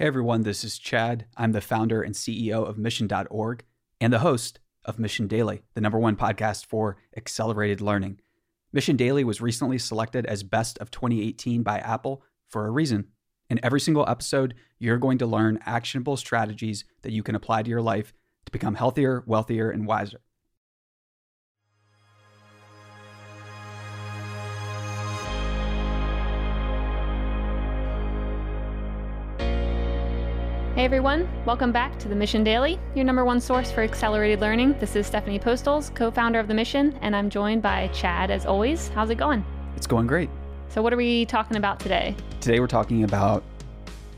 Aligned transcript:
Hey 0.00 0.06
everyone, 0.06 0.44
this 0.44 0.64
is 0.64 0.78
Chad. 0.78 1.26
I'm 1.36 1.52
the 1.52 1.60
founder 1.60 2.00
and 2.00 2.14
CEO 2.14 2.66
of 2.66 2.78
Mission.org 2.78 3.64
and 4.00 4.10
the 4.10 4.20
host 4.20 4.58
of 4.82 4.98
Mission 4.98 5.26
Daily, 5.26 5.60
the 5.74 5.82
number 5.82 5.98
one 5.98 6.16
podcast 6.16 6.64
for 6.64 6.96
accelerated 7.18 7.82
learning. 7.82 8.18
Mission 8.72 8.96
Daily 8.96 9.24
was 9.24 9.42
recently 9.42 9.76
selected 9.76 10.24
as 10.24 10.42
Best 10.42 10.78
of 10.78 10.90
2018 10.90 11.62
by 11.62 11.80
Apple 11.80 12.22
for 12.48 12.66
a 12.66 12.70
reason. 12.70 13.08
In 13.50 13.60
every 13.62 13.78
single 13.78 14.08
episode, 14.08 14.54
you're 14.78 14.96
going 14.96 15.18
to 15.18 15.26
learn 15.26 15.58
actionable 15.66 16.16
strategies 16.16 16.86
that 17.02 17.12
you 17.12 17.22
can 17.22 17.34
apply 17.34 17.62
to 17.62 17.68
your 17.68 17.82
life 17.82 18.14
to 18.46 18.52
become 18.52 18.76
healthier, 18.76 19.22
wealthier, 19.26 19.68
and 19.70 19.86
wiser. 19.86 20.22
Hey 30.80 30.86
everyone, 30.86 31.28
welcome 31.44 31.72
back 31.72 31.98
to 31.98 32.08
the 32.08 32.14
Mission 32.14 32.42
Daily, 32.42 32.80
your 32.94 33.04
number 33.04 33.22
one 33.22 33.38
source 33.38 33.70
for 33.70 33.82
accelerated 33.82 34.40
learning. 34.40 34.78
This 34.78 34.96
is 34.96 35.06
Stephanie 35.06 35.38
Postles, 35.38 35.90
co 35.94 36.10
founder 36.10 36.40
of 36.40 36.48
The 36.48 36.54
Mission, 36.54 36.98
and 37.02 37.14
I'm 37.14 37.28
joined 37.28 37.60
by 37.60 37.88
Chad 37.88 38.30
as 38.30 38.46
always. 38.46 38.88
How's 38.88 39.10
it 39.10 39.16
going? 39.16 39.44
It's 39.76 39.86
going 39.86 40.06
great. 40.06 40.30
So, 40.70 40.80
what 40.80 40.94
are 40.94 40.96
we 40.96 41.26
talking 41.26 41.58
about 41.58 41.80
today? 41.80 42.16
Today, 42.40 42.60
we're 42.60 42.66
talking 42.66 43.04
about 43.04 43.42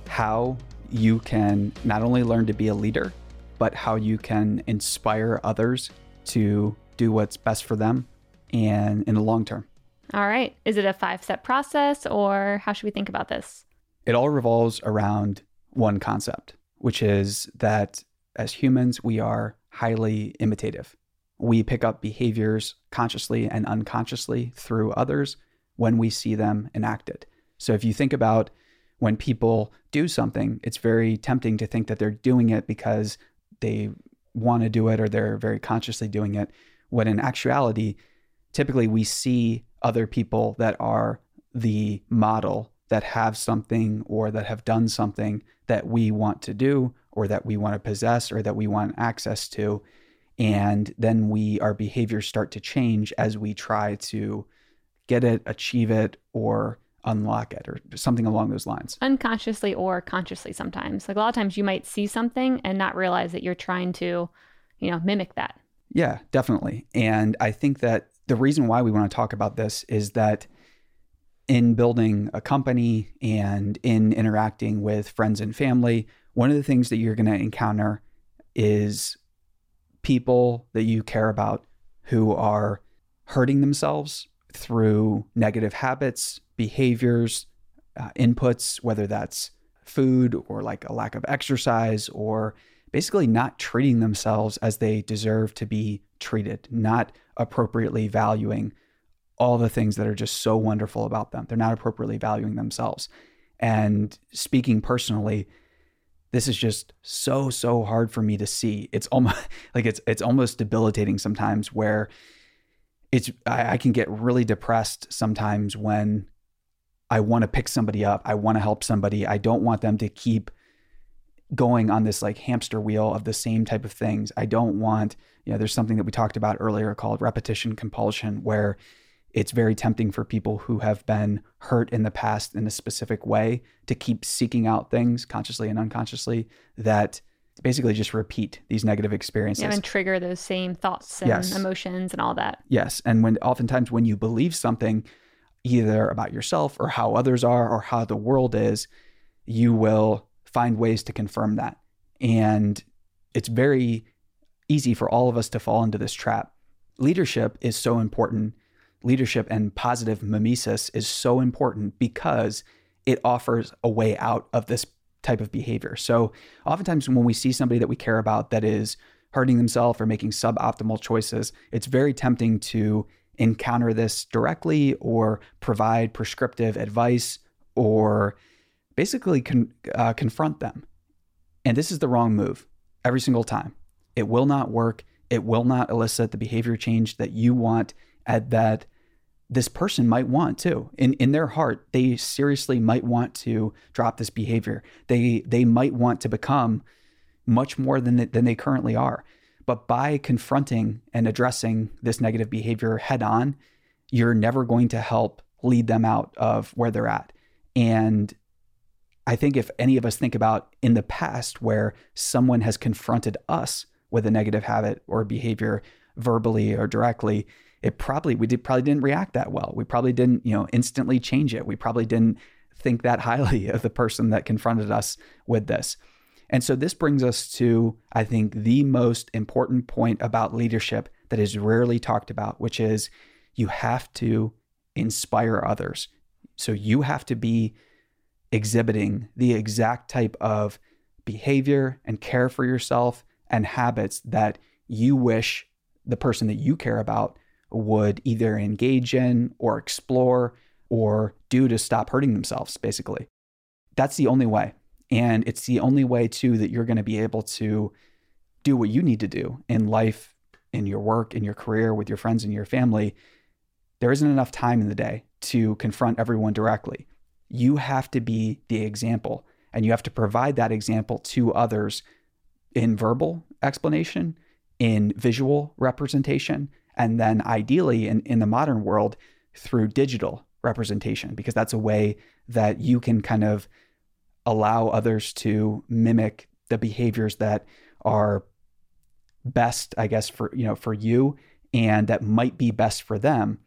how 0.06 0.56
you 0.88 1.18
can 1.18 1.72
not 1.82 2.02
only 2.02 2.22
learn 2.22 2.46
to 2.46 2.52
be 2.52 2.68
a 2.68 2.74
leader, 2.74 3.12
but 3.58 3.74
how 3.74 3.96
you 3.96 4.16
can 4.16 4.62
inspire 4.68 5.40
others 5.42 5.90
to 6.26 6.76
do 6.96 7.10
what's 7.10 7.36
best 7.36 7.64
for 7.64 7.74
them 7.74 8.06
and 8.52 9.02
in 9.08 9.16
the 9.16 9.20
long 9.20 9.44
term. 9.44 9.66
All 10.14 10.28
right. 10.28 10.54
Is 10.64 10.76
it 10.76 10.84
a 10.84 10.92
five 10.92 11.24
step 11.24 11.42
process 11.42 12.06
or 12.06 12.62
how 12.64 12.72
should 12.72 12.84
we 12.84 12.92
think 12.92 13.08
about 13.08 13.26
this? 13.26 13.64
It 14.06 14.14
all 14.14 14.28
revolves 14.28 14.80
around 14.84 15.42
one 15.72 15.98
concept, 15.98 16.54
which 16.76 17.02
is 17.02 17.50
that 17.54 18.04
as 18.36 18.52
humans, 18.52 19.02
we 19.02 19.18
are 19.18 19.56
highly 19.68 20.34
imitative. 20.40 20.96
We 21.38 21.62
pick 21.62 21.84
up 21.84 22.00
behaviors 22.00 22.76
consciously 22.90 23.48
and 23.48 23.66
unconsciously 23.66 24.52
through 24.54 24.92
others 24.92 25.36
when 25.76 25.98
we 25.98 26.10
see 26.10 26.34
them 26.34 26.70
enacted. 26.74 27.26
So 27.58 27.72
if 27.72 27.84
you 27.84 27.92
think 27.92 28.12
about 28.12 28.50
when 28.98 29.16
people 29.16 29.72
do 29.90 30.08
something, 30.08 30.60
it's 30.62 30.76
very 30.76 31.16
tempting 31.16 31.56
to 31.58 31.66
think 31.66 31.88
that 31.88 31.98
they're 31.98 32.10
doing 32.10 32.50
it 32.50 32.66
because 32.66 33.18
they 33.60 33.90
want 34.34 34.62
to 34.62 34.68
do 34.68 34.88
it 34.88 35.00
or 35.00 35.08
they're 35.08 35.36
very 35.36 35.58
consciously 35.58 36.08
doing 36.08 36.34
it. 36.34 36.50
When 36.90 37.08
in 37.08 37.20
actuality, 37.20 37.96
typically 38.52 38.86
we 38.86 39.04
see 39.04 39.64
other 39.82 40.06
people 40.06 40.54
that 40.58 40.76
are 40.78 41.20
the 41.54 42.02
model 42.08 42.71
that 42.92 43.02
have 43.02 43.38
something 43.38 44.02
or 44.04 44.30
that 44.30 44.44
have 44.44 44.66
done 44.66 44.86
something 44.86 45.42
that 45.66 45.86
we 45.86 46.10
want 46.10 46.42
to 46.42 46.52
do 46.52 46.92
or 47.10 47.26
that 47.26 47.46
we 47.46 47.56
want 47.56 47.72
to 47.72 47.78
possess 47.78 48.30
or 48.30 48.42
that 48.42 48.54
we 48.54 48.66
want 48.66 48.94
access 48.98 49.48
to. 49.48 49.80
And 50.38 50.94
then 50.98 51.30
we, 51.30 51.58
our 51.60 51.72
behaviors 51.72 52.28
start 52.28 52.50
to 52.50 52.60
change 52.60 53.10
as 53.16 53.38
we 53.38 53.54
try 53.54 53.94
to 53.94 54.44
get 55.06 55.24
it, 55.24 55.40
achieve 55.46 55.90
it, 55.90 56.18
or 56.34 56.78
unlock 57.06 57.54
it 57.54 57.66
or 57.66 57.80
something 57.94 58.26
along 58.26 58.50
those 58.50 58.66
lines. 58.66 58.98
Unconsciously 59.00 59.72
or 59.72 60.02
consciously 60.02 60.52
sometimes. 60.52 61.08
Like 61.08 61.16
a 61.16 61.20
lot 61.20 61.30
of 61.30 61.34
times 61.34 61.56
you 61.56 61.64
might 61.64 61.86
see 61.86 62.06
something 62.06 62.60
and 62.62 62.76
not 62.76 62.94
realize 62.94 63.32
that 63.32 63.42
you're 63.42 63.54
trying 63.54 63.94
to, 63.94 64.28
you 64.80 64.90
know, 64.90 65.00
mimic 65.02 65.34
that. 65.36 65.58
Yeah, 65.94 66.18
definitely. 66.30 66.84
And 66.94 67.38
I 67.40 67.52
think 67.52 67.78
that 67.78 68.08
the 68.26 68.36
reason 68.36 68.66
why 68.66 68.82
we 68.82 68.90
want 68.90 69.10
to 69.10 69.14
talk 69.14 69.32
about 69.32 69.56
this 69.56 69.82
is 69.88 70.10
that 70.10 70.46
in 71.48 71.74
building 71.74 72.30
a 72.32 72.40
company 72.40 73.12
and 73.20 73.78
in 73.82 74.12
interacting 74.12 74.82
with 74.82 75.08
friends 75.08 75.40
and 75.40 75.54
family, 75.54 76.06
one 76.34 76.50
of 76.50 76.56
the 76.56 76.62
things 76.62 76.88
that 76.88 76.96
you're 76.96 77.14
going 77.14 77.26
to 77.26 77.34
encounter 77.34 78.02
is 78.54 79.16
people 80.02 80.66
that 80.72 80.84
you 80.84 81.02
care 81.02 81.28
about 81.28 81.64
who 82.04 82.32
are 82.32 82.80
hurting 83.24 83.60
themselves 83.60 84.28
through 84.52 85.24
negative 85.34 85.72
habits, 85.72 86.40
behaviors, 86.56 87.46
uh, 87.96 88.10
inputs, 88.16 88.82
whether 88.82 89.06
that's 89.06 89.50
food 89.84 90.34
or 90.48 90.62
like 90.62 90.88
a 90.88 90.92
lack 90.92 91.14
of 91.14 91.24
exercise 91.28 92.08
or 92.10 92.54
basically 92.92 93.26
not 93.26 93.58
treating 93.58 94.00
themselves 94.00 94.56
as 94.58 94.78
they 94.78 95.02
deserve 95.02 95.54
to 95.54 95.66
be 95.66 96.02
treated, 96.20 96.68
not 96.70 97.12
appropriately 97.36 98.08
valuing 98.08 98.72
all 99.38 99.58
the 99.58 99.68
things 99.68 99.96
that 99.96 100.06
are 100.06 100.14
just 100.14 100.40
so 100.40 100.56
wonderful 100.56 101.04
about 101.04 101.32
them. 101.32 101.46
They're 101.48 101.58
not 101.58 101.72
appropriately 101.72 102.18
valuing 102.18 102.54
themselves. 102.54 103.08
And 103.58 104.16
speaking 104.32 104.80
personally, 104.80 105.48
this 106.32 106.48
is 106.48 106.56
just 106.56 106.92
so 107.02 107.50
so 107.50 107.84
hard 107.84 108.10
for 108.10 108.22
me 108.22 108.36
to 108.38 108.46
see. 108.46 108.88
It's 108.92 109.06
almost 109.08 109.48
like 109.74 109.86
it's 109.86 110.00
it's 110.06 110.22
almost 110.22 110.58
debilitating 110.58 111.18
sometimes 111.18 111.72
where 111.72 112.08
it's 113.12 113.30
I, 113.46 113.72
I 113.72 113.76
can 113.76 113.92
get 113.92 114.10
really 114.10 114.44
depressed 114.44 115.12
sometimes 115.12 115.76
when 115.76 116.26
I 117.10 117.20
want 117.20 117.42
to 117.42 117.48
pick 117.48 117.68
somebody 117.68 118.04
up. 118.04 118.22
I 118.24 118.34
want 118.34 118.56
to 118.56 118.60
help 118.60 118.82
somebody. 118.82 119.26
I 119.26 119.36
don't 119.36 119.62
want 119.62 119.82
them 119.82 119.98
to 119.98 120.08
keep 120.08 120.50
going 121.54 121.90
on 121.90 122.04
this 122.04 122.22
like 122.22 122.38
hamster 122.38 122.80
wheel 122.80 123.12
of 123.12 123.24
the 123.24 123.34
same 123.34 123.66
type 123.66 123.84
of 123.84 123.92
things. 123.92 124.32
I 124.36 124.46
don't 124.46 124.80
want, 124.80 125.16
you 125.44 125.52
know, 125.52 125.58
there's 125.58 125.74
something 125.74 125.98
that 125.98 126.04
we 126.04 126.12
talked 126.12 126.38
about 126.38 126.56
earlier 126.58 126.94
called 126.94 127.20
repetition 127.20 127.76
compulsion 127.76 128.42
where 128.42 128.78
it's 129.32 129.52
very 129.52 129.74
tempting 129.74 130.10
for 130.10 130.24
people 130.24 130.58
who 130.58 130.78
have 130.80 131.04
been 131.06 131.42
hurt 131.58 131.90
in 131.90 132.02
the 132.02 132.10
past 132.10 132.54
in 132.54 132.66
a 132.66 132.70
specific 132.70 133.26
way 133.26 133.62
to 133.86 133.94
keep 133.94 134.24
seeking 134.24 134.66
out 134.66 134.90
things 134.90 135.24
consciously 135.24 135.68
and 135.68 135.78
unconsciously 135.78 136.48
that 136.76 137.20
basically 137.62 137.94
just 137.94 138.14
repeat 138.14 138.60
these 138.68 138.84
negative 138.84 139.12
experiences. 139.12 139.62
Yeah, 139.62 139.72
and 139.72 139.84
trigger 139.84 140.18
those 140.18 140.40
same 140.40 140.74
thoughts 140.74 141.20
and 141.20 141.28
yes. 141.28 141.54
emotions 141.54 142.12
and 142.12 142.20
all 142.20 142.34
that. 142.34 142.62
Yes. 142.68 143.00
And 143.04 143.22
when 143.22 143.36
oftentimes 143.38 143.90
when 143.90 144.04
you 144.04 144.16
believe 144.16 144.54
something, 144.54 145.04
either 145.64 146.08
about 146.08 146.32
yourself 146.32 146.76
or 146.80 146.88
how 146.88 147.14
others 147.14 147.44
are 147.44 147.68
or 147.68 147.80
how 147.80 148.04
the 148.04 148.16
world 148.16 148.54
is, 148.54 148.88
you 149.46 149.72
will 149.72 150.28
find 150.44 150.76
ways 150.76 151.02
to 151.04 151.12
confirm 151.12 151.56
that. 151.56 151.78
And 152.20 152.82
it's 153.34 153.48
very 153.48 154.06
easy 154.68 154.94
for 154.94 155.10
all 155.10 155.28
of 155.28 155.36
us 155.36 155.48
to 155.50 155.60
fall 155.60 155.84
into 155.84 155.98
this 155.98 156.12
trap. 156.12 156.52
Leadership 156.98 157.58
is 157.60 157.76
so 157.76 157.98
important 157.98 158.54
leadership 159.04 159.46
and 159.50 159.74
positive 159.74 160.22
mimesis 160.22 160.88
is 160.90 161.06
so 161.06 161.40
important 161.40 161.98
because 161.98 162.64
it 163.06 163.20
offers 163.24 163.72
a 163.82 163.88
way 163.88 164.16
out 164.18 164.48
of 164.52 164.66
this 164.66 164.86
type 165.22 165.40
of 165.40 165.52
behavior. 165.52 165.96
So, 165.96 166.32
oftentimes 166.66 167.08
when 167.08 167.24
we 167.24 167.32
see 167.32 167.52
somebody 167.52 167.78
that 167.78 167.88
we 167.88 167.96
care 167.96 168.18
about 168.18 168.50
that 168.50 168.64
is 168.64 168.96
hurting 169.32 169.56
themselves 169.56 170.00
or 170.00 170.06
making 170.06 170.30
suboptimal 170.30 171.00
choices, 171.00 171.52
it's 171.70 171.86
very 171.86 172.12
tempting 172.12 172.60
to 172.60 173.06
encounter 173.38 173.94
this 173.94 174.24
directly 174.26 174.94
or 174.94 175.40
provide 175.60 176.12
prescriptive 176.12 176.76
advice 176.76 177.38
or 177.74 178.36
basically 178.94 179.40
con- 179.40 179.72
uh, 179.94 180.12
confront 180.12 180.60
them. 180.60 180.84
And 181.64 181.76
this 181.76 181.90
is 181.90 182.00
the 182.00 182.08
wrong 182.08 182.34
move 182.34 182.66
every 183.04 183.20
single 183.20 183.44
time. 183.44 183.74
It 184.16 184.28
will 184.28 184.46
not 184.46 184.70
work. 184.70 185.04
It 185.30 185.44
will 185.44 185.64
not 185.64 185.88
elicit 185.88 186.30
the 186.30 186.36
behavior 186.36 186.76
change 186.76 187.16
that 187.16 187.32
you 187.32 187.54
want 187.54 187.94
at 188.26 188.50
that 188.50 188.84
this 189.52 189.68
person 189.68 190.08
might 190.08 190.28
want 190.28 190.56
to 190.58 190.88
In 190.96 191.12
in 191.14 191.32
their 191.32 191.48
heart, 191.48 191.86
they 191.92 192.16
seriously 192.16 192.80
might 192.80 193.04
want 193.04 193.34
to 193.34 193.74
drop 193.92 194.16
this 194.16 194.30
behavior. 194.30 194.82
They 195.08 195.42
they 195.46 195.64
might 195.64 195.92
want 195.92 196.20
to 196.22 196.28
become 196.28 196.82
much 197.44 197.78
more 197.78 198.00
than 198.00 198.16
they, 198.16 198.24
than 198.24 198.44
they 198.44 198.54
currently 198.54 198.96
are. 198.96 199.24
But 199.66 199.86
by 199.86 200.18
confronting 200.18 201.02
and 201.12 201.28
addressing 201.28 201.90
this 202.02 202.20
negative 202.20 202.48
behavior 202.48 202.96
head 202.96 203.22
on, 203.22 203.56
you're 204.10 204.34
never 204.34 204.64
going 204.64 204.88
to 204.88 205.00
help 205.00 205.42
lead 205.62 205.86
them 205.86 206.04
out 206.04 206.34
of 206.36 206.70
where 206.70 206.90
they're 206.90 207.06
at. 207.06 207.32
And 207.76 208.34
I 209.26 209.36
think 209.36 209.56
if 209.56 209.70
any 209.78 209.96
of 209.96 210.04
us 210.04 210.16
think 210.16 210.34
about 210.34 210.74
in 210.82 210.94
the 210.94 211.02
past 211.02 211.62
where 211.62 211.94
someone 212.14 212.62
has 212.62 212.76
confronted 212.76 213.36
us 213.48 213.86
with 214.10 214.26
a 214.26 214.30
negative 214.30 214.64
habit 214.64 215.02
or 215.06 215.24
behavior 215.24 215.82
verbally 216.16 216.74
or 216.74 216.86
directly, 216.86 217.46
it 217.82 217.98
probably 217.98 218.34
we 218.34 218.46
did 218.46 218.64
probably 218.64 218.82
didn't 218.82 219.02
react 219.02 219.34
that 219.34 219.52
well. 219.52 219.72
We 219.74 219.84
probably 219.84 220.12
didn't, 220.12 220.46
you 220.46 220.52
know, 220.52 220.68
instantly 220.72 221.18
change 221.18 221.54
it. 221.54 221.66
We 221.66 221.76
probably 221.76 222.06
didn't 222.06 222.38
think 222.76 223.02
that 223.02 223.20
highly 223.20 223.68
of 223.70 223.82
the 223.82 223.90
person 223.90 224.30
that 224.30 224.44
confronted 224.44 224.90
us 224.90 225.16
with 225.46 225.66
this. 225.66 225.96
And 226.48 226.62
so 226.62 226.76
this 226.76 226.94
brings 226.94 227.24
us 227.24 227.50
to 227.52 227.96
I 228.12 228.24
think 228.24 228.54
the 228.54 228.84
most 228.84 229.30
important 229.34 229.86
point 229.86 230.20
about 230.22 230.54
leadership 230.54 231.08
that 231.30 231.38
is 231.38 231.58
rarely 231.58 231.98
talked 231.98 232.30
about, 232.30 232.60
which 232.60 232.78
is 232.78 233.10
you 233.54 233.66
have 233.66 234.12
to 234.14 234.52
inspire 234.94 235.62
others. 235.66 236.08
So 236.56 236.72
you 236.72 237.02
have 237.02 237.24
to 237.26 237.34
be 237.34 237.74
exhibiting 238.52 239.28
the 239.34 239.54
exact 239.54 240.10
type 240.10 240.36
of 240.40 240.78
behavior 241.24 242.00
and 242.04 242.20
care 242.20 242.48
for 242.48 242.64
yourself 242.64 243.24
and 243.48 243.64
habits 243.64 244.20
that 244.20 244.58
you 244.86 245.16
wish 245.16 245.66
the 246.04 246.16
person 246.16 246.48
that 246.48 246.54
you 246.54 246.76
care 246.76 246.98
about 246.98 247.38
would 247.74 248.20
either 248.24 248.56
engage 248.56 249.14
in 249.14 249.54
or 249.58 249.78
explore 249.78 250.54
or 250.88 251.34
do 251.48 251.68
to 251.68 251.78
stop 251.78 252.10
hurting 252.10 252.34
themselves, 252.34 252.76
basically. 252.76 253.28
That's 253.96 254.16
the 254.16 254.26
only 254.26 254.46
way. 254.46 254.74
And 255.10 255.44
it's 255.46 255.66
the 255.66 255.80
only 255.80 256.04
way, 256.04 256.28
too, 256.28 256.58
that 256.58 256.70
you're 256.70 256.84
going 256.84 256.96
to 256.96 257.02
be 257.02 257.18
able 257.18 257.42
to 257.42 257.92
do 258.62 258.76
what 258.76 258.90
you 258.90 259.02
need 259.02 259.20
to 259.20 259.28
do 259.28 259.62
in 259.68 259.88
life, 259.88 260.34
in 260.72 260.86
your 260.86 261.00
work, 261.00 261.34
in 261.34 261.44
your 261.44 261.54
career, 261.54 261.94
with 261.94 262.08
your 262.08 262.16
friends 262.16 262.44
and 262.44 262.52
your 262.52 262.64
family. 262.64 263.14
There 264.00 264.12
isn't 264.12 264.30
enough 264.30 264.50
time 264.50 264.80
in 264.80 264.88
the 264.88 264.94
day 264.94 265.24
to 265.42 265.74
confront 265.76 266.18
everyone 266.18 266.52
directly. 266.52 267.06
You 267.48 267.76
have 267.76 268.10
to 268.12 268.20
be 268.20 268.60
the 268.68 268.82
example 268.82 269.46
and 269.72 269.84
you 269.84 269.90
have 269.90 270.02
to 270.04 270.10
provide 270.10 270.56
that 270.56 270.72
example 270.72 271.18
to 271.18 271.52
others 271.52 272.02
in 272.74 272.96
verbal 272.96 273.44
explanation, 273.62 274.38
in 274.78 275.12
visual 275.16 275.74
representation, 275.76 276.68
and 276.94 277.18
then 277.18 277.42
ideally 277.46 278.08
in, 278.08 278.20
in 278.22 278.38
the 278.38 278.46
modern 278.46 278.84
world 278.84 279.16
through 279.54 279.88
digital 279.88 280.46
representation, 280.62 281.34
because 281.34 281.54
that's 281.54 281.72
a 281.72 281.78
way 281.78 282.16
that 282.48 282.80
you 282.80 283.00
can 283.00 283.22
kind 283.22 283.44
of 283.44 283.68
allow 284.44 284.88
others 284.88 285.32
to 285.32 285.84
mimic 285.88 286.48
the 286.68 286.78
behaviors 286.78 287.36
that 287.36 287.64
are 288.04 288.44
best, 289.44 289.94
I 289.98 290.06
guess, 290.06 290.28
for 290.28 290.50
you 290.54 290.64
know, 290.64 290.74
for 290.74 290.92
you 290.92 291.36
and 291.74 292.06
that 292.08 292.22
might 292.22 292.58
be 292.58 292.70
best 292.70 293.02
for 293.02 293.18
them. 293.18 293.58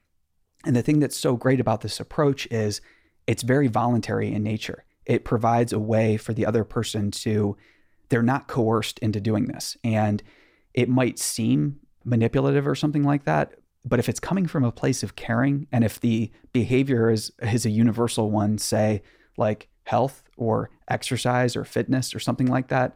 And 0.65 0.75
the 0.75 0.81
thing 0.81 0.99
that's 0.99 1.17
so 1.17 1.35
great 1.35 1.59
about 1.59 1.81
this 1.81 1.99
approach 1.99 2.47
is 2.51 2.81
it's 3.27 3.43
very 3.43 3.67
voluntary 3.67 4.31
in 4.31 4.43
nature. 4.43 4.83
It 5.05 5.25
provides 5.25 5.73
a 5.73 5.79
way 5.79 6.17
for 6.17 6.33
the 6.33 6.45
other 6.45 6.63
person 6.63 7.11
to 7.11 7.57
they're 8.09 8.21
not 8.21 8.47
coerced 8.47 8.99
into 8.99 9.19
doing 9.19 9.45
this. 9.45 9.77
And 9.83 10.21
it 10.73 10.89
might 10.89 11.17
seem 11.17 11.79
manipulative 12.05 12.67
or 12.67 12.75
something 12.75 13.03
like 13.03 13.25
that, 13.25 13.53
but 13.83 13.99
if 13.99 14.09
it's 14.09 14.19
coming 14.19 14.47
from 14.47 14.63
a 14.63 14.71
place 14.71 15.03
of 15.03 15.15
caring 15.15 15.67
and 15.71 15.83
if 15.83 15.99
the 15.99 16.31
behavior 16.53 17.09
is 17.09 17.31
is 17.41 17.65
a 17.65 17.69
universal 17.69 18.31
one, 18.31 18.57
say 18.57 19.03
like 19.37 19.67
health 19.83 20.23
or 20.37 20.69
exercise 20.87 21.55
or 21.55 21.63
fitness 21.63 22.15
or 22.15 22.19
something 22.19 22.47
like 22.47 22.69
that, 22.69 22.95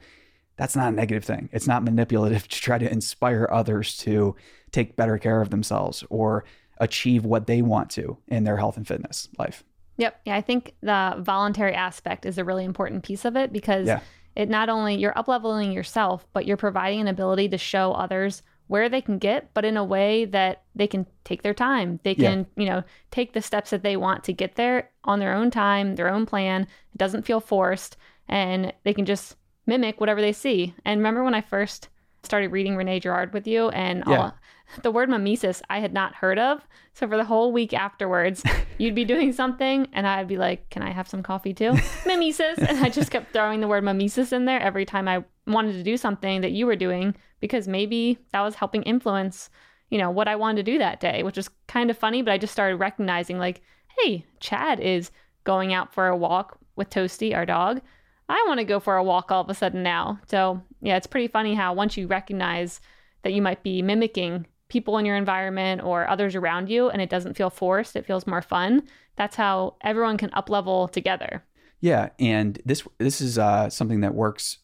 that's 0.57 0.75
not 0.75 0.91
a 0.91 0.95
negative 0.95 1.23
thing. 1.23 1.49
It's 1.51 1.67
not 1.67 1.83
manipulative 1.83 2.47
to 2.49 2.61
try 2.61 2.77
to 2.77 2.91
inspire 2.91 3.47
others 3.51 3.97
to 3.97 4.35
take 4.71 4.95
better 4.95 5.17
care 5.17 5.41
of 5.41 5.49
themselves 5.49 6.03
or 6.09 6.43
achieve 6.79 7.25
what 7.25 7.47
they 7.47 7.61
want 7.61 7.89
to 7.91 8.17
in 8.27 8.43
their 8.43 8.57
health 8.57 8.77
and 8.77 8.87
fitness 8.87 9.29
life. 9.37 9.63
Yep. 9.97 10.21
Yeah, 10.25 10.35
I 10.35 10.41
think 10.41 10.75
the 10.81 11.15
voluntary 11.19 11.73
aspect 11.73 12.25
is 12.25 12.37
a 12.37 12.45
really 12.45 12.63
important 12.63 13.03
piece 13.03 13.25
of 13.25 13.35
it 13.35 13.51
because 13.51 13.85
yeah. 13.85 13.99
it 14.35 14.47
not 14.47 14.69
only 14.69 14.95
you're 14.95 15.13
upleveling 15.13 15.73
yourself, 15.73 16.25
but 16.31 16.45
you're 16.45 16.57
providing 16.57 17.01
an 17.01 17.09
ability 17.09 17.49
to 17.49 17.57
show 17.57 17.91
others 17.91 18.41
where 18.69 18.87
they 18.87 19.01
can 19.01 19.17
get, 19.17 19.51
but 19.55 19.65
in 19.65 19.75
a 19.75 19.83
way 19.83 20.25
that 20.25 20.61
they 20.75 20.85
can 20.85 21.07
take 21.23 21.41
their 21.41 21.55
time. 21.55 21.99
They 22.03 22.13
can, 22.13 22.45
yeah. 22.55 22.63
you 22.63 22.69
know, 22.69 22.83
take 23.09 23.33
the 23.33 23.41
steps 23.41 23.71
that 23.71 23.81
they 23.81 23.97
want 23.97 24.23
to 24.25 24.31
get 24.31 24.57
there 24.57 24.91
on 25.03 25.17
their 25.17 25.33
own 25.33 25.49
time, 25.49 25.95
their 25.95 26.07
own 26.07 26.27
plan. 26.27 26.61
It 26.61 26.97
doesn't 26.97 27.25
feel 27.25 27.39
forced 27.39 27.97
and 28.27 28.71
they 28.83 28.93
can 28.93 29.07
just 29.07 29.37
mimic 29.65 29.99
whatever 29.99 30.21
they 30.21 30.31
see. 30.31 30.75
And 30.85 30.99
remember 30.99 31.23
when 31.23 31.33
I 31.33 31.41
first 31.41 31.89
started 32.23 32.51
reading 32.51 32.75
Rene 32.75 32.99
Girard 32.99 33.33
with 33.33 33.47
you 33.47 33.69
and 33.69 34.03
yeah. 34.07 34.17
all, 34.17 34.35
the 34.83 34.91
word 34.91 35.09
mimesis 35.09 35.61
I 35.69 35.79
had 35.79 35.93
not 35.93 36.15
heard 36.15 36.37
of. 36.37 36.67
So 36.93 37.07
for 37.07 37.17
the 37.17 37.23
whole 37.23 37.51
week 37.51 37.73
afterwards, 37.73 38.43
you'd 38.77 38.95
be 38.95 39.05
doing 39.05 39.33
something 39.33 39.87
and 39.93 40.07
I'd 40.07 40.27
be 40.27 40.37
like, 40.37 40.69
Can 40.69 40.81
I 40.81 40.91
have 40.91 41.07
some 41.07 41.23
coffee 41.23 41.53
too? 41.53 41.77
mimesis. 42.05 42.59
And 42.59 42.79
I 42.79 42.89
just 42.89 43.11
kept 43.11 43.33
throwing 43.33 43.61
the 43.61 43.67
word 43.67 43.83
mimesis 43.83 44.31
in 44.31 44.45
there 44.45 44.59
every 44.59 44.85
time 44.85 45.07
I 45.07 45.23
wanted 45.47 45.73
to 45.73 45.83
do 45.83 45.97
something 45.97 46.41
that 46.41 46.51
you 46.51 46.65
were 46.65 46.75
doing 46.75 47.15
because 47.39 47.67
maybe 47.67 48.19
that 48.31 48.41
was 48.41 48.55
helping 48.55 48.83
influence, 48.83 49.49
you 49.89 49.97
know, 49.97 50.11
what 50.11 50.27
I 50.27 50.35
wanted 50.35 50.65
to 50.65 50.71
do 50.71 50.77
that 50.79 50.99
day, 50.99 51.23
which 51.23 51.37
was 51.37 51.49
kind 51.67 51.89
of 51.89 51.97
funny, 51.97 52.21
but 52.21 52.31
I 52.31 52.37
just 52.37 52.53
started 52.53 52.75
recognizing 52.75 53.39
like, 53.39 53.61
hey, 53.99 54.25
Chad 54.39 54.79
is 54.79 55.11
going 55.43 55.73
out 55.73 55.93
for 55.93 56.07
a 56.07 56.17
walk 56.17 56.59
with 56.75 56.89
Toasty, 56.89 57.35
our 57.35 57.45
dog. 57.45 57.81
I 58.27 58.43
want 58.47 58.59
to 58.59 58.63
go 58.63 58.79
for 58.79 58.95
a 58.95 59.03
walk 59.03 59.31
all 59.31 59.41
of 59.41 59.49
a 59.49 59.55
sudden 59.55 59.81
now. 59.81 60.19
So, 60.27 60.61
yeah, 60.81 60.97
it's 60.97 61.07
pretty 61.07 61.27
funny 61.27 61.55
how 61.55 61.73
once 61.73 61.97
you 61.97 62.07
recognize 62.07 62.79
that 63.23 63.33
you 63.33 63.41
might 63.41 63.63
be 63.63 63.81
mimicking 63.81 64.45
people 64.69 64.97
in 64.97 65.05
your 65.05 65.17
environment 65.17 65.81
or 65.83 66.07
others 66.07 66.35
around 66.35 66.69
you 66.69 66.89
and 66.89 67.01
it 67.01 67.09
doesn't 67.09 67.35
feel 67.35 67.49
forced 67.49 67.95
it 67.95 68.05
feels 68.05 68.27
more 68.27 68.41
fun 68.41 68.83
that's 69.15 69.35
how 69.35 69.75
everyone 69.81 70.17
can 70.17 70.29
up 70.33 70.49
level 70.49 70.87
together. 70.87 71.43
Yeah 71.81 72.09
and 72.19 72.61
this 72.65 72.83
this 72.97 73.19
is 73.19 73.37
uh, 73.37 73.69
something 73.69 74.01
that 74.01 74.15
works. 74.15 74.59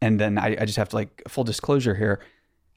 And 0.00 0.18
then 0.18 0.38
I, 0.38 0.56
I 0.58 0.64
just 0.64 0.78
have 0.78 0.88
to 0.90 0.96
like 0.96 1.22
full 1.28 1.44
disclosure 1.44 1.94
here 1.94 2.20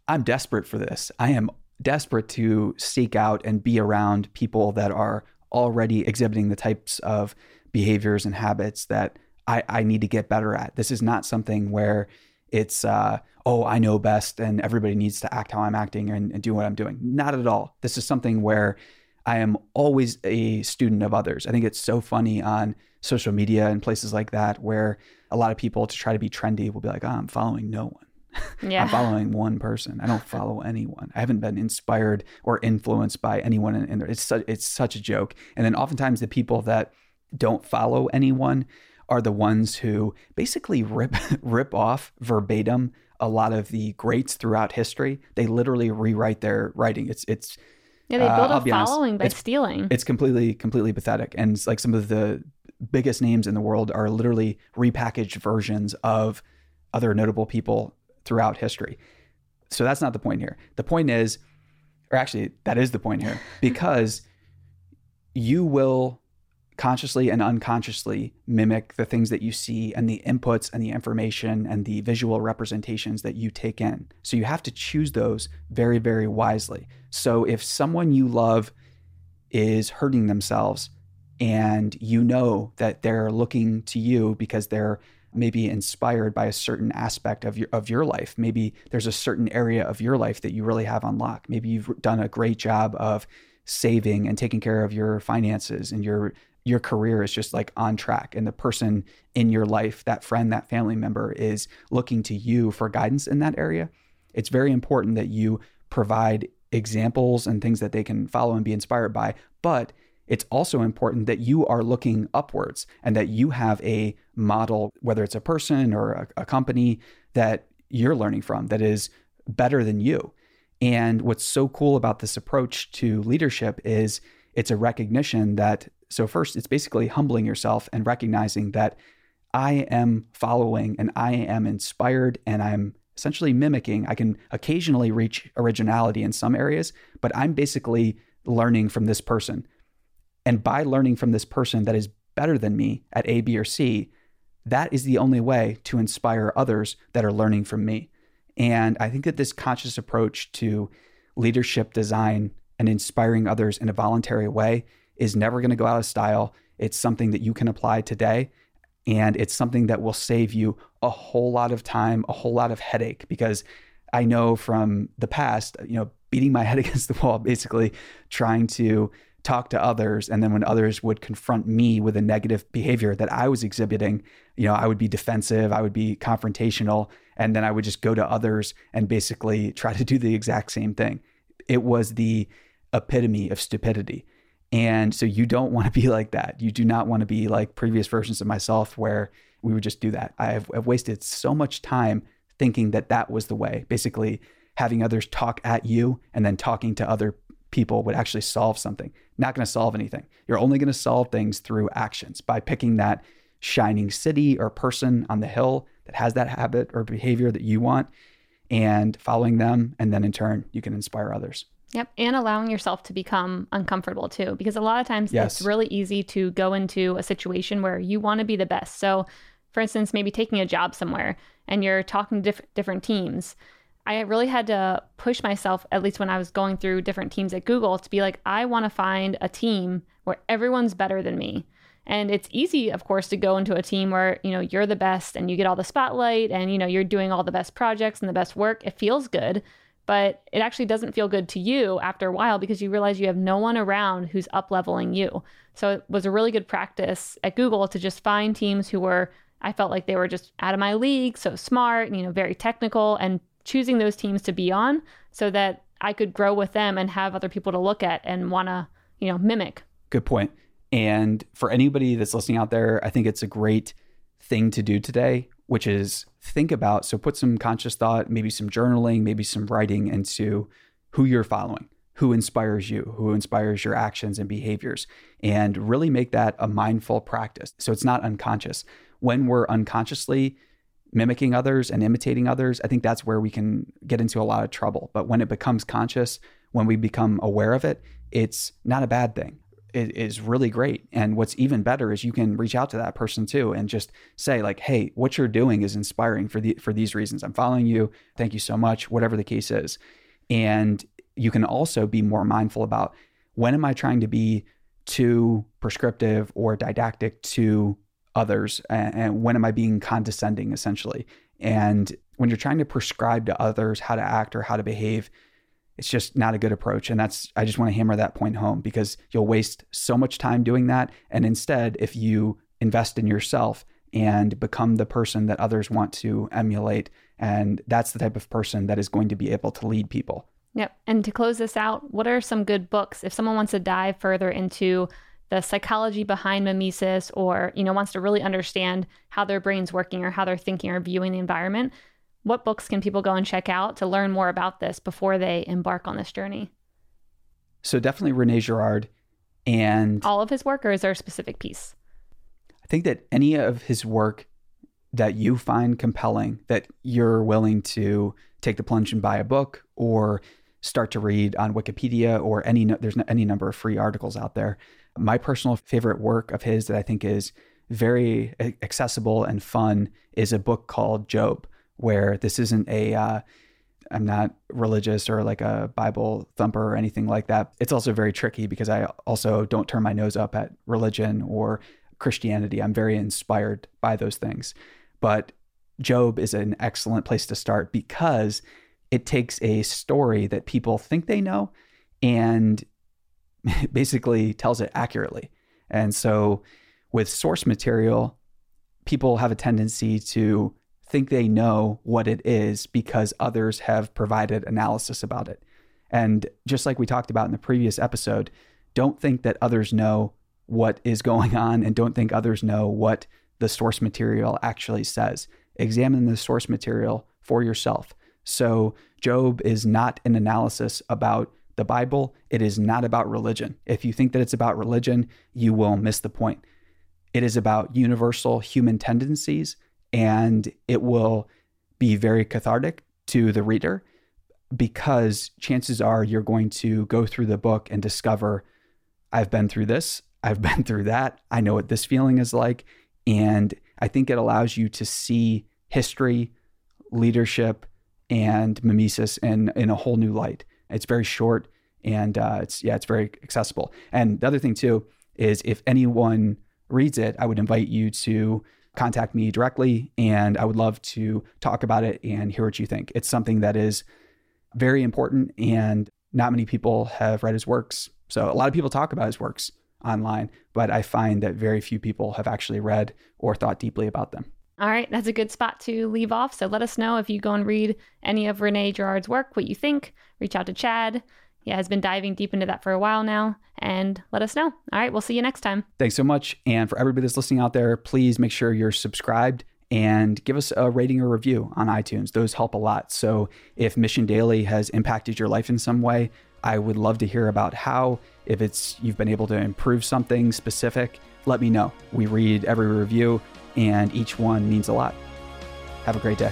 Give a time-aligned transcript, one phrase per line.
[0.08, 1.12] i'm desperate for this.
[1.18, 1.50] I am
[1.82, 7.36] desperate to seek out and be around people that are already exhibiting the types of
[7.72, 10.76] behaviors and habits that I, I need to get better at.
[10.76, 12.08] This is not something where
[12.54, 16.32] it's uh, oh i know best and everybody needs to act how i'm acting and,
[16.32, 18.78] and, do what i'm doing not at all this is something where
[19.26, 23.68] i am always a student of others i think it's so funny on social media
[23.68, 24.98] and places like that where
[25.32, 27.70] a lot of people to try to be trendy will be like oh i'm following
[27.70, 28.06] no one
[28.68, 28.82] yeah.
[28.82, 30.00] I'm following one person.
[30.02, 31.12] I don't follow anyone.
[31.14, 33.76] I haven't been inspired or influenced by anyone.
[33.76, 35.36] And it's such, it's such a joke.
[35.56, 36.94] And then oftentimes the people that
[37.38, 38.66] don't follow anyone
[39.10, 44.74] are the ones who basically rip rip off verbatim a lot of the greats throughout
[44.74, 45.22] history.
[45.36, 47.10] They literally rewrite their writing.
[47.10, 47.58] It's it's
[48.10, 49.88] yeah, they build uh, a following honest, by it's, stealing.
[49.90, 52.44] It's completely completely pathetic, and it's like some of the
[52.92, 56.44] biggest names in the world are literally repackaged versions of
[56.94, 57.96] other notable people
[58.26, 58.98] throughout history.
[59.70, 60.58] So that's not the point here.
[60.76, 61.40] The point is,
[62.12, 64.22] or actually, that is the point here, because
[65.34, 66.22] you will
[66.78, 71.66] consciously and unconsciously mimic the things that you see and the inputs and the information
[71.66, 74.08] and the visual representations that you take in.
[74.22, 76.88] So you have to choose those very, very wisely.
[77.10, 78.72] So if someone you love
[79.50, 80.90] is hurting themselves
[81.40, 85.00] and you know that they're looking to you because they're
[85.36, 88.36] maybe inspired by a certain aspect of your of your life.
[88.38, 91.50] Maybe there's a certain area of your life that you really have unlocked.
[91.50, 93.28] Maybe you've done a great job of
[93.66, 96.34] saving and taking care of your finances and your
[96.66, 99.04] your career is just like on track and the person
[99.36, 103.40] in your life that friend that family member is looking to you for guidance in
[103.40, 103.90] that area
[104.34, 108.74] it's very important that you provide examples and things that they can follow and be
[108.74, 109.92] inspired by but
[110.26, 115.24] it's also important that you are looking upwards and that you have a model whether
[115.24, 117.00] it's a person or a, a company
[117.34, 119.10] that you're learning from that is
[119.48, 120.32] better than you
[120.82, 124.20] and what's so cool about this approach to leadership is
[124.54, 128.96] it's a recognition that so, first, it's basically humbling yourself and recognizing that
[129.52, 134.06] I am following and I am inspired and I'm essentially mimicking.
[134.08, 139.68] I can occasionally reach originality in some areas, but I'm basically learning from this person.
[140.46, 143.64] And by learning from this person that is better than me at A, B, or
[143.64, 144.12] C,
[144.66, 148.10] that is the only way to inspire others that are learning from me.
[148.56, 150.92] And I think that this conscious approach to
[151.36, 156.00] leadership design and inspiring others in a voluntary way is never going to go out
[156.00, 156.54] of style.
[156.78, 158.52] It's something that you can apply today.
[159.06, 162.72] And it's something that will save you a whole lot of time, a whole lot
[162.72, 163.28] of headache.
[163.28, 163.64] Because
[164.14, 167.94] I know from the past, you know, beating my head against the wall, basically
[168.30, 169.12] trying to
[169.44, 170.30] talk to others.
[170.30, 174.24] And then when others would confront me with a negative behavior that I was exhibiting,
[174.56, 177.10] you know, I would be defensive, I would be confrontational.
[177.36, 180.72] And then I would just go to others and basically try to do the exact
[180.72, 181.20] same thing.
[181.68, 182.48] It was the
[182.94, 184.26] epitome of stupidity.
[184.72, 186.60] And so you don't want to be like that.
[186.60, 189.32] You do not want to be like previous versions of myself where
[189.62, 190.34] we would just do that.
[190.38, 192.24] I've, I've wasted so much time
[192.60, 194.42] thinking that that was the way, basically
[194.76, 197.36] having others talk at you and then talking to other
[197.72, 199.12] people would actually solve something.
[199.38, 200.26] Not going to solve anything.
[200.48, 203.24] You're only going to solve things through actions by picking that
[203.60, 207.80] shining city or person on the hill that has that habit or behavior that you
[207.80, 208.08] want
[208.70, 209.96] and following them.
[210.00, 211.66] And then in turn, you can inspire others.
[211.94, 212.12] Yep.
[212.18, 214.56] And allowing yourself to become uncomfortable too.
[214.56, 215.60] Because a lot of times yes.
[215.60, 219.00] it's really easy to go into a situation where you want to be the best.
[219.00, 219.26] So,
[219.72, 223.56] for instance, maybe taking a job somewhere and you're talking to diff- different teams.
[224.06, 227.54] I really had to push myself, at least when I was going through different teams
[227.54, 231.38] at Google, to be like, I want to find a team where everyone's better than
[231.38, 231.66] me.
[232.06, 234.96] And it's easy, of course, to go into a team where, you know, you're the
[234.96, 237.76] best and you get all the spotlight and, you know, you're doing all the best
[237.76, 238.86] projects and the best work.
[238.86, 239.64] It feels good
[240.06, 243.28] but it actually doesn't feel good to you after a while because you realize you
[243.28, 245.44] have no one around who's up leveling you.
[245.74, 249.32] So it was a really good practice at Google to just find teams who were
[249.62, 252.54] I felt like they were just out of my league, so smart, you know, very
[252.54, 256.98] technical and choosing those teams to be on so that I could grow with them
[256.98, 259.84] and have other people to look at and want to, you know, mimic.
[260.10, 260.52] Good point.
[260.94, 263.96] And for anybody that's listening out there, I think it's a great
[264.40, 267.04] thing to do today, which is think about.
[267.04, 270.70] So put some conscious thought, maybe some journaling, maybe some writing into
[271.14, 275.08] who you're following, who inspires you, who inspires your actions and behaviors,
[275.42, 277.74] and really make that a mindful practice.
[277.80, 278.86] So it's not unconscious.
[279.20, 280.58] When we're unconsciously
[281.12, 284.64] mimicking others and imitating others, I think that's where we can get into a lot
[284.64, 285.10] of trouble.
[285.12, 286.40] But when it becomes conscious,
[286.72, 289.58] when we become aware of it, it's not a bad thing
[289.94, 291.08] is really great.
[291.12, 294.12] And what's even better is you can reach out to that person too and just
[294.36, 297.44] say like, "Hey, what you're doing is inspiring for the for these reasons.
[297.44, 298.12] I'm following you.
[298.38, 299.98] Thank you so much, whatever the case is."
[300.50, 301.04] And
[301.36, 303.14] you can also be more mindful about
[303.56, 304.66] when am I trying to be
[305.06, 307.98] too prescriptive or didactic to
[308.36, 311.28] others and, and when am I being condescending essentially?
[311.60, 315.30] And when you're trying to prescribe to others how to act or how to behave,
[315.98, 317.10] it's just not a good approach.
[317.10, 320.38] And that's, I just want to hammer that point home because you'll waste so much
[320.38, 321.12] time doing that.
[321.30, 326.50] And instead, if you invest in yourself and become the person that others want to
[326.52, 327.10] emulate,
[327.40, 330.48] and that's the type of person that is going to be able to lead people.
[330.76, 330.96] Yep.
[331.06, 334.18] And to close this out, what are some good books if someone wants to dive
[334.18, 335.08] further into
[335.50, 340.26] the psychology behind mimesis or, you know, wants to really understand how their brain's working
[340.26, 341.94] or how they're thinking or viewing the environment?
[342.44, 345.64] What books can people go and check out to learn more about this before they
[345.68, 346.70] embark on this journey?
[347.82, 349.10] So definitely Rene Girard
[349.66, 351.96] and all of his work, or is there a specific piece?
[352.84, 354.48] I think that any of his work
[355.14, 359.84] that you find compelling, that you're willing to take the plunge and buy a book
[359.96, 360.42] or
[360.82, 364.78] start to read on Wikipedia or any there's any number of free articles out there.
[365.18, 367.54] My personal favorite work of his that I think is
[367.90, 373.40] very accessible and fun is a book called Job where this isn't a uh,
[374.12, 377.74] I'm not religious or like a Bible thumper or anything like that.
[377.80, 381.80] It's also very tricky because I also don't turn my nose up at religion or
[382.20, 382.82] Christianity.
[382.82, 384.74] I'm very inspired by those things.
[385.20, 385.52] But
[386.00, 388.62] Job is an excellent place to start because
[389.12, 391.72] it takes a story that people think they know
[392.22, 392.84] and
[393.92, 395.52] basically tells it accurately.
[395.90, 396.64] And so
[397.12, 398.38] with source material,
[399.06, 400.74] people have a tendency to
[401.14, 405.62] think they know what it is because others have provided analysis about it.
[406.10, 408.50] And just like we talked about in the previous episode,
[408.96, 410.34] don't think that others know
[410.66, 413.28] what is going on and don't think others know what
[413.60, 415.48] the source material actually says.
[415.76, 418.16] Examine the source material for yourself.
[418.44, 422.34] So, Job is not an analysis about the Bible.
[422.50, 423.76] It is not about religion.
[423.86, 426.66] If you think that it's about religion, you will miss the point.
[427.36, 429.76] It is about universal human tendencies
[430.14, 431.50] and it will
[432.00, 434.04] be very cathartic to the reader
[434.76, 438.64] because chances are you're going to go through the book and discover
[439.32, 442.86] I've been through this, I've been through that, I know what this feeling is like.
[443.26, 446.52] And I think it allows you to see history,
[447.12, 447.86] leadership,
[448.30, 450.66] and mimesis in, in a whole new light.
[450.90, 451.68] It's very short
[452.04, 453.94] and uh, it's, yeah, it's very accessible.
[454.12, 455.06] And the other thing, too,
[455.36, 456.58] is if anyone
[456.90, 458.64] reads it, I would invite you to
[458.96, 462.86] contact me directly and I would love to talk about it and hear what you
[462.86, 463.12] think.
[463.16, 464.04] It's something that is
[464.76, 468.10] very important and not many people have read his works.
[468.30, 469.72] So a lot of people talk about his works
[470.04, 474.32] online, but I find that very few people have actually read or thought deeply about
[474.32, 474.46] them.
[474.80, 476.54] All right, that's a good spot to leave off.
[476.54, 479.68] So let us know if you go and read any of Rene Girard's work, what
[479.68, 480.14] you think.
[480.40, 481.22] Reach out to Chad.
[481.64, 484.66] He has been diving deep into that for a while now, and let us know.
[484.66, 485.86] All right, we'll see you next time.
[485.98, 486.60] Thanks so much.
[486.66, 490.74] And for everybody that's listening out there, please make sure you're subscribed and give us
[490.76, 492.32] a rating or review on iTunes.
[492.32, 493.12] Those help a lot.
[493.12, 496.32] So if Mission Daily has impacted your life in some way,
[496.64, 498.20] I would love to hear about how.
[498.46, 501.94] If it's you've been able to improve something specific, let me know.
[502.12, 503.42] We read every review
[503.76, 505.14] and each one means a lot.
[506.06, 506.52] Have a great day.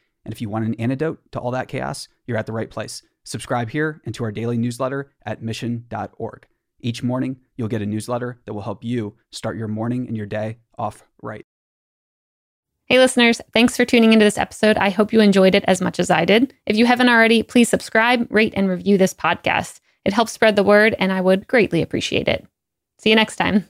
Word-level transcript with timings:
and 0.25 0.33
if 0.33 0.41
you 0.41 0.49
want 0.49 0.65
an 0.65 0.75
antidote 0.75 1.19
to 1.31 1.39
all 1.39 1.51
that 1.51 1.67
chaos, 1.67 2.07
you're 2.25 2.37
at 2.37 2.45
the 2.45 2.53
right 2.53 2.69
place. 2.69 3.03
Subscribe 3.23 3.69
here 3.69 4.01
and 4.05 4.15
to 4.15 4.23
our 4.23 4.31
daily 4.31 4.57
newsletter 4.57 5.11
at 5.25 5.41
mission.org. 5.41 6.47
Each 6.79 7.03
morning, 7.03 7.39
you'll 7.55 7.67
get 7.67 7.81
a 7.81 7.85
newsletter 7.85 8.41
that 8.45 8.53
will 8.53 8.61
help 8.61 8.83
you 8.83 9.15
start 9.31 9.57
your 9.57 9.67
morning 9.67 10.07
and 10.07 10.17
your 10.17 10.25
day 10.25 10.57
off 10.77 11.03
right. 11.21 11.45
Hey, 12.85 12.99
listeners, 12.99 13.39
thanks 13.53 13.77
for 13.77 13.85
tuning 13.85 14.11
into 14.11 14.25
this 14.25 14.37
episode. 14.37 14.77
I 14.77 14.89
hope 14.89 15.13
you 15.13 15.21
enjoyed 15.21 15.55
it 15.55 15.63
as 15.67 15.79
much 15.79 15.99
as 15.99 16.09
I 16.09 16.25
did. 16.25 16.53
If 16.65 16.75
you 16.75 16.85
haven't 16.85 17.09
already, 17.09 17.41
please 17.43 17.69
subscribe, 17.69 18.27
rate, 18.29 18.53
and 18.55 18.67
review 18.67 18.97
this 18.97 19.13
podcast. 19.13 19.79
It 20.03 20.13
helps 20.13 20.31
spread 20.31 20.55
the 20.55 20.63
word, 20.63 20.95
and 20.99 21.11
I 21.11 21.21
would 21.21 21.47
greatly 21.47 21.81
appreciate 21.81 22.27
it. 22.27 22.45
See 22.99 23.09
you 23.09 23.15
next 23.15 23.37
time. 23.37 23.69